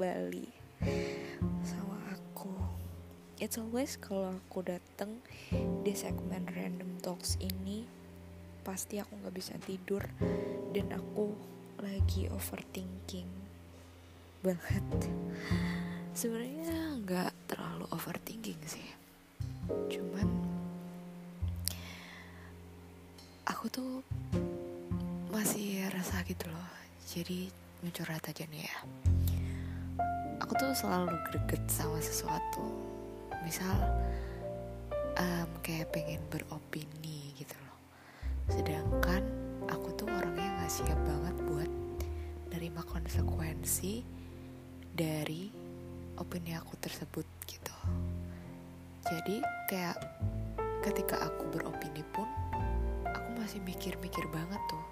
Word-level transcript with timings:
Bali 0.00 0.48
sama 1.60 2.00
aku. 2.08 2.48
It's 3.36 3.60
always 3.60 4.00
kalau 4.00 4.32
aku 4.32 4.64
datang 4.64 5.20
di 5.84 5.92
segmen 5.92 6.48
random 6.48 6.96
talks 7.04 7.36
ini 7.36 7.84
pasti 8.64 8.96
aku 8.96 9.20
nggak 9.20 9.36
bisa 9.36 9.60
tidur 9.60 10.00
dan 10.72 10.88
aku 10.96 11.36
lagi 11.84 12.32
overthinking 12.32 13.28
banget. 14.40 14.88
Sebenarnya 16.16 16.96
nggak 17.04 17.52
terlalu 17.52 17.84
overthinking 17.92 18.60
sih. 18.64 18.88
Cuman 19.68 20.28
aku 23.44 23.68
tuh 23.68 24.00
masih 25.28 25.84
rasa 25.92 26.24
gitu 26.24 26.48
loh. 26.48 26.72
Jadi 27.04 27.52
curhat 27.92 28.24
aja 28.32 28.48
nih 28.48 28.64
ya 28.64 28.76
aku 30.40 30.52
tuh 30.56 30.72
selalu 30.72 31.14
greget 31.30 31.62
sama 31.68 32.00
sesuatu. 32.00 32.64
Misal 33.44 33.76
um, 35.20 35.48
kayak 35.60 35.92
pengen 35.92 36.20
beropini 36.32 37.36
gitu 37.36 37.56
loh. 37.64 37.78
Sedangkan 38.48 39.22
aku 39.68 39.92
tuh 39.94 40.08
orangnya 40.08 40.48
nggak 40.60 40.72
siap 40.72 41.00
banget 41.04 41.36
buat 41.46 41.70
nerima 42.50 42.82
konsekuensi 42.88 44.02
dari 44.96 45.52
opini 46.18 46.56
aku 46.56 46.76
tersebut 46.80 47.26
gitu. 47.46 47.76
Jadi 49.06 49.40
kayak 49.70 49.96
ketika 50.84 51.28
aku 51.28 51.48
beropini 51.52 52.04
pun 52.12 52.28
aku 53.08 53.28
masih 53.40 53.60
mikir-mikir 53.64 54.24
banget 54.32 54.60
tuh. 54.68 54.86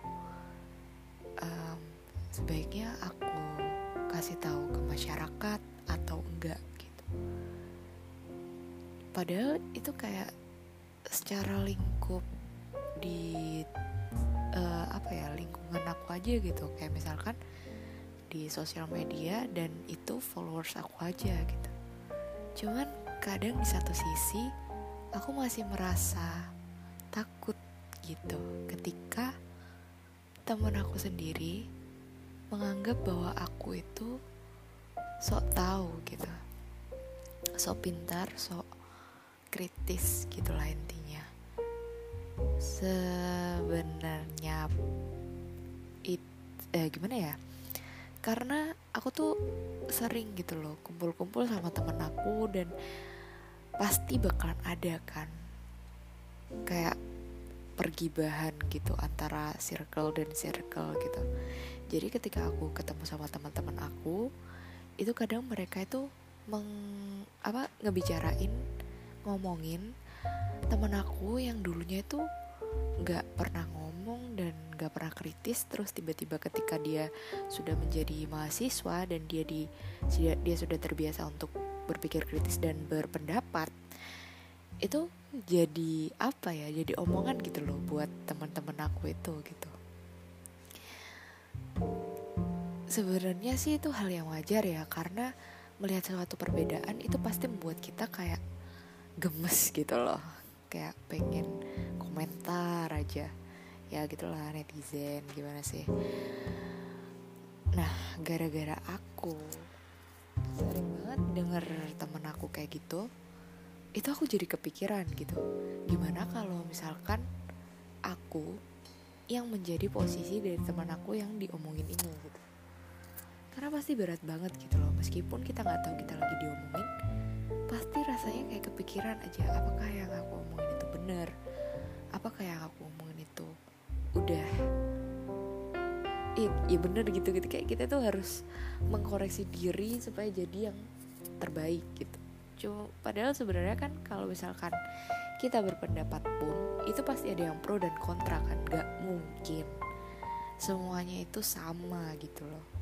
Um, 1.38 1.79
sebaiknya 2.35 2.91
aku 3.04 3.30
kasih 4.19 4.35
tahu 4.43 4.66
ke 4.74 4.80
masyarakat 4.91 5.61
atau 5.87 6.27
enggak 6.27 6.59
gitu. 6.74 7.05
Padahal 9.15 9.63
itu 9.79 9.95
kayak 9.95 10.35
secara 11.07 11.63
lingkup 11.63 12.27
di 12.99 13.63
uh, 14.59 14.91
apa 14.91 15.15
ya 15.15 15.30
lingkungan 15.38 15.87
aku 15.87 16.19
aja 16.19 16.35
gitu 16.35 16.66
kayak 16.75 16.99
misalkan 16.99 17.38
di 18.27 18.51
sosial 18.51 18.91
media 18.91 19.47
dan 19.55 19.71
itu 19.87 20.19
followers 20.19 20.75
aku 20.75 20.99
aja 20.99 21.38
gitu. 21.38 21.71
Cuman 22.59 22.91
kadang 23.23 23.55
di 23.55 23.66
satu 23.71 23.95
sisi 23.95 24.51
aku 25.15 25.30
masih 25.30 25.63
merasa 25.71 26.51
takut 27.15 27.55
gitu 28.03 28.66
ketika 28.66 29.30
teman 30.43 30.75
aku 30.75 30.99
sendiri 30.99 31.77
menganggap 32.49 32.96
bahwa 33.04 33.37
aku 33.37 33.77
itu 33.77 34.16
sok 35.21 35.45
tahu 35.52 35.88
gitu. 36.09 36.30
Sok 37.59 37.77
pintar 37.85 38.32
sok 38.41 38.65
kritis 39.52 40.24
gitulah 40.32 40.65
intinya. 40.65 41.24
Sebenarnya 42.57 44.73
it 46.07 46.23
eh, 46.73 46.88
gimana 46.88 47.16
ya? 47.32 47.35
Karena 48.24 48.73
aku 48.96 49.09
tuh 49.13 49.32
sering 49.93 50.32
gitu 50.37 50.57
loh 50.57 50.80
kumpul-kumpul 50.85 51.49
sama 51.49 51.73
temen 51.73 51.96
aku 52.01 52.49
dan 52.49 52.69
pasti 53.76 54.16
bakalan 54.16 54.59
ada 54.65 54.96
kan. 55.04 55.29
Kayak 56.65 56.96
pergibahan 57.79 58.59
gitu 58.74 58.91
antara 58.99 59.54
circle 59.63 60.10
dan 60.10 60.26
circle 60.35 60.99
gitu 60.99 61.23
jadi 61.89 62.13
ketika 62.13 62.45
aku 62.49 62.71
ketemu 62.77 63.03
sama 63.09 63.27
teman-teman 63.29 63.77
aku 63.81 64.28
itu 65.00 65.12
kadang 65.16 65.44
mereka 65.44 65.82
itu 65.82 66.09
meng 66.49 66.65
apa 67.44 67.69
ngebicarain 67.84 68.53
ngomongin 69.25 69.93
teman 70.69 70.93
aku 70.97 71.41
yang 71.41 71.60
dulunya 71.60 72.00
itu 72.00 72.21
nggak 73.04 73.25
pernah 73.37 73.65
ngomong 73.72 74.37
dan 74.37 74.53
nggak 74.77 74.93
pernah 74.93 75.12
kritis. 75.12 75.65
Terus 75.66 75.94
tiba-tiba 75.94 76.37
ketika 76.37 76.77
dia 76.77 77.09
sudah 77.48 77.75
menjadi 77.78 78.27
mahasiswa 78.28 79.06
dan 79.09 79.25
dia 79.31 79.43
di 79.47 79.65
dia 80.19 80.56
sudah 80.59 80.77
terbiasa 80.77 81.25
untuk 81.25 81.50
berpikir 81.88 82.28
kritis 82.28 82.60
dan 82.60 82.77
berpendapat 82.84 83.72
itu 84.78 85.10
jadi 85.48 86.15
apa 86.22 86.54
ya 86.54 86.71
jadi 86.71 86.94
omongan 87.00 87.43
gitu 87.43 87.65
loh 87.65 87.81
buat 87.88 88.06
teman-teman 88.31 88.87
aku 88.87 89.10
itu 89.10 89.32
gitu 89.43 89.71
sebenarnya 92.88 93.60
sih 93.60 93.76
itu 93.76 93.93
hal 93.93 94.09
yang 94.09 94.32
wajar 94.32 94.65
ya 94.65 94.88
karena 94.88 95.37
melihat 95.76 96.09
suatu 96.09 96.41
perbedaan 96.41 96.99
itu 97.04 97.21
pasti 97.21 97.44
membuat 97.47 97.78
kita 97.84 98.09
kayak 98.09 98.41
gemes 99.21 99.71
gitu 99.76 99.94
loh. 100.00 100.21
Kayak 100.72 100.97
pengen 101.12 101.44
komentar 102.00 102.88
aja. 102.88 103.28
Ya 103.88 104.00
gitulah 104.09 104.41
netizen 104.56 105.21
gimana 105.37 105.60
sih? 105.60 105.84
Nah 107.77 107.93
gara-gara 108.25 108.77
aku 108.88 109.37
sering 110.56 110.88
banget 111.04 111.21
denger 111.37 111.65
temen 112.00 112.25
aku 112.31 112.47
kayak 112.48 112.72
gitu 112.72 113.10
itu 113.97 114.09
aku 114.09 114.28
jadi 114.28 114.44
kepikiran 114.48 115.04
gitu. 115.16 115.37
Gimana 115.88 116.25
kalau 116.28 116.65
misalkan 116.69 117.21
aku 118.04 118.56
yang 119.28 119.48
menjadi 119.48 119.93
posisi 119.93 120.41
dari 120.41 120.56
teman 120.65 120.88
aku 120.88 121.21
yang 121.21 121.37
diomongin 121.37 121.84
ini 121.84 122.09
gitu 122.09 122.47
karena 123.58 123.74
pasti 123.74 123.98
berat 123.98 124.22
banget 124.22 124.54
gitu 124.54 124.78
loh. 124.78 124.94
Meskipun 124.94 125.42
kita 125.42 125.66
nggak 125.66 125.82
tahu 125.82 125.94
kita 125.98 126.14
lagi 126.14 126.34
diomongin 126.46 126.86
pasti 127.66 127.98
rasanya 128.06 128.42
kayak 128.54 128.64
kepikiran 128.70 129.16
aja 129.19 129.42
apakah 129.50 129.88
yang 129.91 130.10
aku 130.14 130.32
omongin 130.46 130.70
itu 130.78 130.86
benar? 130.94 131.28
Apakah 132.14 132.42
yang 132.47 132.60
aku 132.62 132.86
omongin 132.86 133.26
itu 133.26 133.48
udah 134.14 134.48
iya 136.38 136.50
ya 136.70 136.78
bener 136.78 137.02
gitu 137.10 137.34
gitu. 137.34 137.50
Kayak 137.50 137.66
kita 137.66 137.91
tuh 137.91 137.98
harus 137.98 138.47
mengkoreksi 138.86 139.42
diri 139.50 139.98
supaya 139.98 140.30
jadi 140.30 140.70
yang 140.70 140.78
terbaik 141.42 141.82
gitu. 141.98 142.18
Cuma 142.62 142.86
padahal 143.02 143.34
sebenarnya 143.34 143.74
kan 143.74 143.91
kalau 144.06 144.30
misalkan 144.30 144.70
kita 145.42 145.66
berpendapat 145.66 146.22
pun 146.38 146.54
itu 146.86 147.02
pasti 147.02 147.34
ada 147.34 147.50
yang 147.50 147.58
pro 147.58 147.74
dan 147.74 147.92
kontra 147.98 148.38
kan? 148.38 148.58
Gak 148.70 148.86
mungkin. 149.02 149.66
Semuanya 150.62 151.26
itu 151.26 151.42
sama 151.42 152.14
gitu 152.22 152.47
loh 152.47 152.78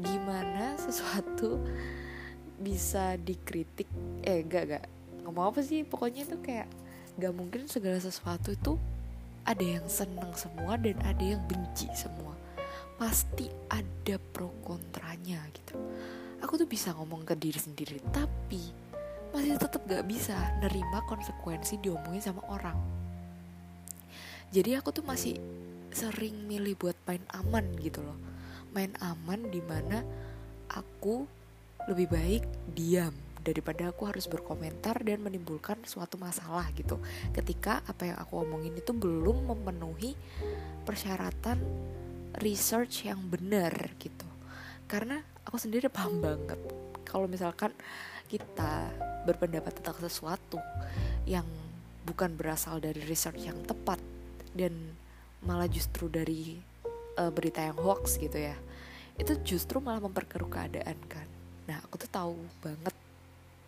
gimana 0.00 0.78
sesuatu 0.80 1.60
bisa 2.56 3.18
dikritik? 3.20 3.88
Eh 4.22 4.46
gak 4.46 4.64
gak 4.70 4.84
ngomong 5.26 5.52
apa 5.52 5.60
sih? 5.60 5.82
Pokoknya 5.84 6.24
itu 6.24 6.36
kayak 6.40 6.68
gak 7.18 7.32
mungkin 7.34 7.68
segala 7.68 7.98
sesuatu 8.00 8.54
itu 8.54 8.78
ada 9.42 9.64
yang 9.64 9.84
seneng 9.90 10.30
semua 10.38 10.78
dan 10.78 10.96
ada 11.02 11.20
yang 11.20 11.42
benci 11.44 11.90
semua. 11.92 12.32
Pasti 12.96 13.50
ada 13.68 14.16
pro 14.20 14.54
kontranya 14.62 15.42
gitu. 15.52 15.76
Aku 16.40 16.58
tuh 16.58 16.66
bisa 16.66 16.94
ngomong 16.94 17.26
ke 17.26 17.34
diri 17.34 17.58
sendiri 17.58 17.98
tapi 18.14 18.62
masih 19.32 19.56
tetap 19.56 19.82
gak 19.88 20.04
bisa 20.06 20.36
nerima 20.62 21.02
konsekuensi 21.08 21.80
diomongin 21.82 22.22
sama 22.22 22.40
orang. 22.48 22.78
Jadi 24.52 24.76
aku 24.76 24.92
tuh 24.92 25.04
masih 25.04 25.40
sering 25.92 26.48
milih 26.48 26.76
buat 26.76 26.96
main 27.04 27.24
aman 27.36 27.68
gitu 27.80 28.00
loh 28.00 28.31
main 28.72 28.92
aman 29.00 29.48
di 29.48 29.60
mana 29.60 30.00
aku 30.72 31.24
lebih 31.88 32.08
baik 32.08 32.44
diam 32.72 33.12
daripada 33.42 33.90
aku 33.90 34.06
harus 34.06 34.30
berkomentar 34.30 35.02
dan 35.02 35.18
menimbulkan 35.18 35.82
suatu 35.82 36.14
masalah 36.16 36.70
gitu. 36.78 37.02
Ketika 37.34 37.82
apa 37.84 38.08
yang 38.08 38.18
aku 38.22 38.46
omongin 38.46 38.78
itu 38.78 38.94
belum 38.94 39.50
memenuhi 39.50 40.14
persyaratan 40.86 41.58
research 42.38 43.04
yang 43.04 43.18
benar 43.26 43.74
gitu. 43.98 44.26
Karena 44.86 45.18
aku 45.42 45.58
sendiri 45.58 45.90
paham 45.94 46.22
banget 46.22 46.58
kalau 47.02 47.28
misalkan 47.28 47.74
kita 48.30 48.88
berpendapat 49.28 49.76
tentang 49.76 49.98
sesuatu 50.00 50.56
yang 51.28 51.44
bukan 52.08 52.32
berasal 52.34 52.80
dari 52.80 53.04
research 53.04 53.44
yang 53.44 53.60
tepat 53.68 54.00
dan 54.56 54.72
malah 55.44 55.68
justru 55.68 56.08
dari 56.08 56.56
uh, 57.16 57.32
berita 57.32 57.64
yang 57.64 57.78
hoax 57.78 58.20
gitu 58.20 58.36
ya 58.36 58.56
itu 59.20 59.32
justru 59.44 59.76
malah 59.78 60.00
memperkeruh 60.00 60.48
keadaan 60.48 60.96
kan. 61.08 61.28
Nah 61.68 61.78
aku 61.84 62.00
tuh 62.00 62.10
tahu 62.10 62.34
banget 62.64 62.94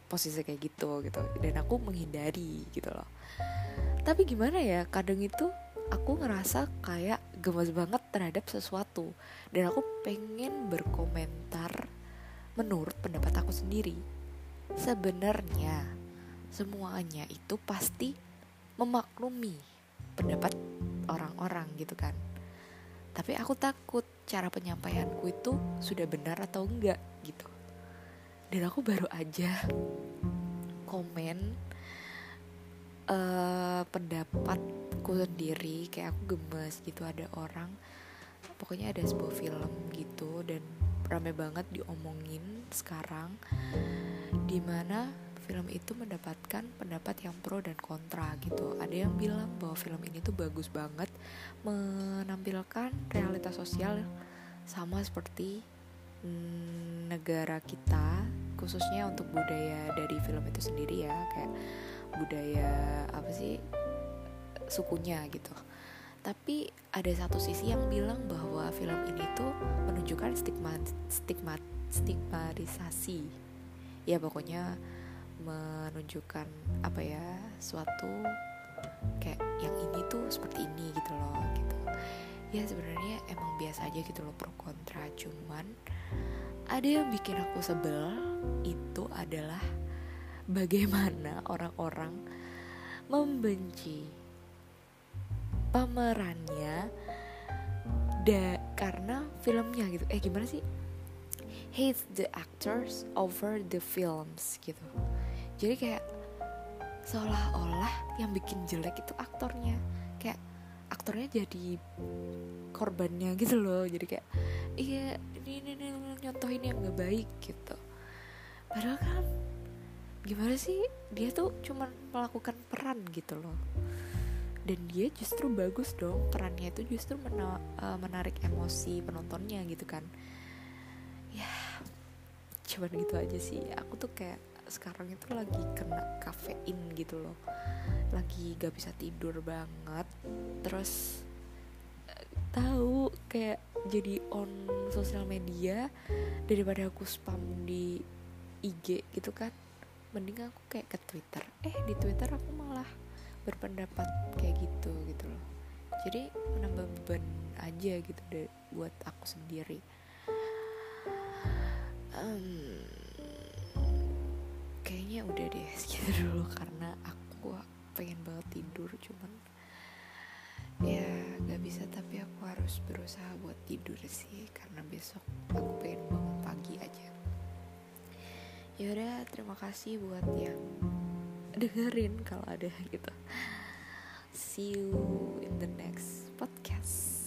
posisi 0.08 0.40
kayak 0.40 0.60
gitu 0.60 1.04
gitu. 1.04 1.20
Dan 1.40 1.60
aku 1.60 1.76
menghindari 1.80 2.64
gitu 2.72 2.88
loh. 2.88 3.08
Tapi 4.04 4.24
gimana 4.24 4.60
ya 4.60 4.88
kadang 4.88 5.20
itu 5.20 5.48
aku 5.92 6.20
ngerasa 6.20 6.68
kayak 6.80 7.20
gemes 7.44 7.70
banget 7.70 8.02
terhadap 8.08 8.44
sesuatu. 8.48 9.12
Dan 9.52 9.68
aku 9.68 9.84
pengen 10.02 10.72
berkomentar 10.72 11.88
menurut 12.56 12.96
pendapat 13.04 13.44
aku 13.44 13.52
sendiri. 13.52 13.96
Sebenarnya 14.74 15.84
semuanya 16.48 17.28
itu 17.28 17.60
pasti 17.62 18.16
memaklumi 18.80 19.54
pendapat 20.14 20.54
orang-orang 21.06 21.66
gitu 21.78 21.94
kan 21.94 22.14
tapi 23.14 23.38
aku 23.38 23.54
takut 23.54 24.02
cara 24.26 24.50
penyampaianku 24.50 25.30
itu 25.30 25.54
sudah 25.78 26.04
benar 26.04 26.42
atau 26.42 26.66
enggak 26.66 26.98
gitu. 27.22 27.46
Dan 28.50 28.66
aku 28.66 28.82
baru 28.82 29.06
aja 29.14 29.64
komen 30.90 31.38
uh, 33.08 33.82
pendapatku 33.88 35.12
sendiri 35.14 35.88
kayak 35.90 36.14
aku 36.14 36.36
gemes 36.36 36.80
gitu 36.84 37.02
ada 37.04 37.26
orang 37.36 37.68
pokoknya 38.60 38.94
ada 38.94 39.02
sebuah 39.02 39.34
film 39.34 39.72
gitu 39.92 40.44
dan 40.46 40.62
rame 41.10 41.34
banget 41.36 41.66
diomongin 41.74 42.64
sekarang 42.72 43.34
di 44.48 44.62
mana 44.62 45.10
film 45.44 45.68
itu 45.68 45.92
mendapatkan 45.92 46.64
pendapat 46.80 47.16
yang 47.20 47.36
pro 47.44 47.60
dan 47.60 47.76
kontra 47.76 48.32
gitu. 48.40 48.80
Ada 48.80 49.06
yang 49.06 49.14
bilang 49.20 49.52
bahwa 49.60 49.76
film 49.76 50.00
ini 50.08 50.24
tuh 50.24 50.32
bagus 50.32 50.72
banget 50.72 51.12
menampilkan 51.62 52.90
realitas 53.12 53.60
sosial 53.60 54.00
sama 54.64 55.04
seperti 55.04 55.60
mm, 56.24 57.12
negara 57.12 57.60
kita 57.60 58.24
khususnya 58.56 59.04
untuk 59.04 59.28
budaya 59.28 59.92
dari 59.92 60.16
film 60.24 60.40
itu 60.48 60.72
sendiri 60.72 61.04
ya 61.04 61.16
kayak 61.36 61.52
budaya 62.16 62.70
apa 63.12 63.28
sih 63.28 63.60
sukunya 64.72 65.20
gitu. 65.28 65.52
Tapi 66.24 66.72
ada 66.96 67.12
satu 67.12 67.36
sisi 67.36 67.68
yang 67.68 67.84
bilang 67.92 68.24
bahwa 68.24 68.72
film 68.72 68.96
ini 69.12 69.20
tuh 69.36 69.52
menunjukkan 69.84 70.32
stigma 70.40 70.72
stigma 71.12 71.60
stigmatisasi. 71.92 73.20
Ya 74.08 74.16
pokoknya 74.16 74.80
menunjukkan 75.44 76.48
apa 76.80 77.00
ya 77.04 77.24
suatu 77.60 78.08
kayak 79.20 79.40
yang 79.60 79.74
ini 79.76 80.00
tuh 80.08 80.24
seperti 80.32 80.64
ini 80.64 80.90
gitu 80.96 81.12
loh 81.12 81.44
gitu. 81.56 81.76
Ya 82.54 82.62
sebenarnya 82.64 83.20
emang 83.28 83.50
biasa 83.60 83.86
aja 83.88 84.00
gitu 84.00 84.20
loh 84.24 84.34
pro 84.36 84.50
kontra. 84.56 85.04
Cuman 85.14 85.66
ada 86.72 86.88
yang 86.88 87.12
bikin 87.12 87.36
aku 87.36 87.60
sebel 87.60 88.16
itu 88.64 89.04
adalah 89.12 89.60
bagaimana 90.48 91.44
orang-orang 91.48 92.12
membenci 93.12 94.08
pemerannya 95.74 96.88
da 98.24 98.56
karena 98.78 99.28
filmnya 99.44 99.84
gitu. 99.92 100.04
Eh 100.08 100.20
gimana 100.22 100.48
sih? 100.48 100.64
Hate 101.74 102.00
the 102.14 102.30
actors 102.38 103.02
over 103.18 103.58
the 103.58 103.82
films 103.82 104.62
gitu 104.62 104.86
jadi 105.60 105.74
kayak 105.78 106.02
seolah-olah 107.04 108.18
yang 108.18 108.32
bikin 108.32 108.64
jelek 108.66 108.98
itu 108.98 109.12
aktornya. 109.20 109.76
Kayak 110.18 110.40
aktornya 110.88 111.44
jadi 111.44 111.78
korbannya 112.72 113.36
gitu 113.38 113.60
loh. 113.60 113.84
Jadi 113.84 114.04
kayak 114.08 114.26
iya 114.74 115.20
ini 115.38 115.62
ini, 115.62 115.70
ini 115.76 115.86
nyontohin 116.24 116.64
yang 116.64 116.80
gak 116.80 116.96
baik 116.98 117.28
gitu. 117.44 117.76
Padahal 118.72 118.98
kan 118.98 119.24
gimana 120.24 120.56
sih 120.56 120.80
dia 121.12 121.28
tuh 121.28 121.52
cuma 121.60 121.86
melakukan 122.10 122.56
peran 122.72 123.04
gitu 123.12 123.36
loh. 123.38 123.54
Dan 124.64 124.80
dia 124.88 125.12
justru 125.12 125.52
bagus 125.52 125.92
dong 125.92 126.32
perannya 126.32 126.72
itu 126.72 126.96
justru 126.96 127.20
mena 127.20 127.60
uh, 127.84 128.00
menarik 128.00 128.40
emosi 128.40 129.04
penontonnya 129.04 129.60
gitu 129.68 129.84
kan. 129.84 130.02
Ya 131.36 131.52
cuman 132.64 132.90
gitu 132.96 133.14
aja 133.20 133.38
sih. 133.38 133.60
Aku 133.76 134.00
tuh 134.00 134.08
kayak 134.16 134.40
sekarang 134.68 135.12
itu 135.12 135.26
lagi 135.32 135.62
kena 135.76 136.20
kafein 136.20 136.78
gitu 136.96 137.20
loh. 137.20 137.36
Lagi 138.12 138.56
gak 138.56 138.74
bisa 138.74 138.90
tidur 138.96 139.38
banget. 139.44 140.06
Terus 140.64 141.22
uh, 142.08 142.24
tahu 142.54 143.12
kayak 143.28 143.60
jadi 143.90 144.20
on 144.32 144.48
sosial 144.88 145.28
media 145.28 145.92
daripada 146.48 146.88
aku 146.88 147.04
spam 147.04 147.40
di 147.68 148.00
IG 148.64 149.04
gitu 149.12 149.28
kan 149.36 149.52
mending 150.16 150.46
aku 150.48 150.60
kayak 150.72 150.88
ke 150.88 150.98
Twitter. 151.04 151.42
Eh 151.66 151.74
di 151.84 151.94
Twitter 151.98 152.30
aku 152.30 152.50
malah 152.54 152.88
berpendapat 153.44 154.08
kayak 154.40 154.56
gitu 154.56 154.92
gitu 155.04 155.24
loh. 155.28 155.44
Jadi 156.04 156.28
menambah 156.56 156.84
beban 157.00 157.24
aja 157.64 157.96
gitu 158.00 158.22
deh 158.28 158.48
buat 158.76 158.92
aku 159.08 159.24
sendiri 159.24 159.80
kayaknya 164.94 165.26
udah 165.26 165.46
deh 165.50 165.68
segitu 165.82 166.22
dulu 166.22 166.46
karena 166.54 166.94
aku 167.02 167.58
pengen 167.98 168.14
banget 168.22 168.46
tidur 168.62 168.86
cuman 169.02 169.32
ya 170.86 171.02
gak 171.50 171.58
bisa. 171.58 171.82
Tapi 171.90 172.22
aku 172.22 172.40
harus 172.46 172.78
berusaha 172.86 173.34
buat 173.42 173.58
tidur 173.66 173.98
sih 174.06 174.46
karena 174.54 174.86
besok 174.86 175.18
aku 175.50 175.82
pengen 175.82 176.06
bangun 176.06 176.38
pagi 176.46 176.74
aja. 176.78 177.08
Yaudah 178.78 179.26
terima 179.34 179.58
kasih 179.58 179.98
buat 179.98 180.26
yang 180.38 180.62
dengerin 181.58 182.22
kalau 182.22 182.46
ada 182.46 182.70
gitu. 182.94 183.10
See 184.30 184.78
you 184.78 184.94
in 185.42 185.58
the 185.58 185.70
next 185.74 186.30
podcast 186.38 187.23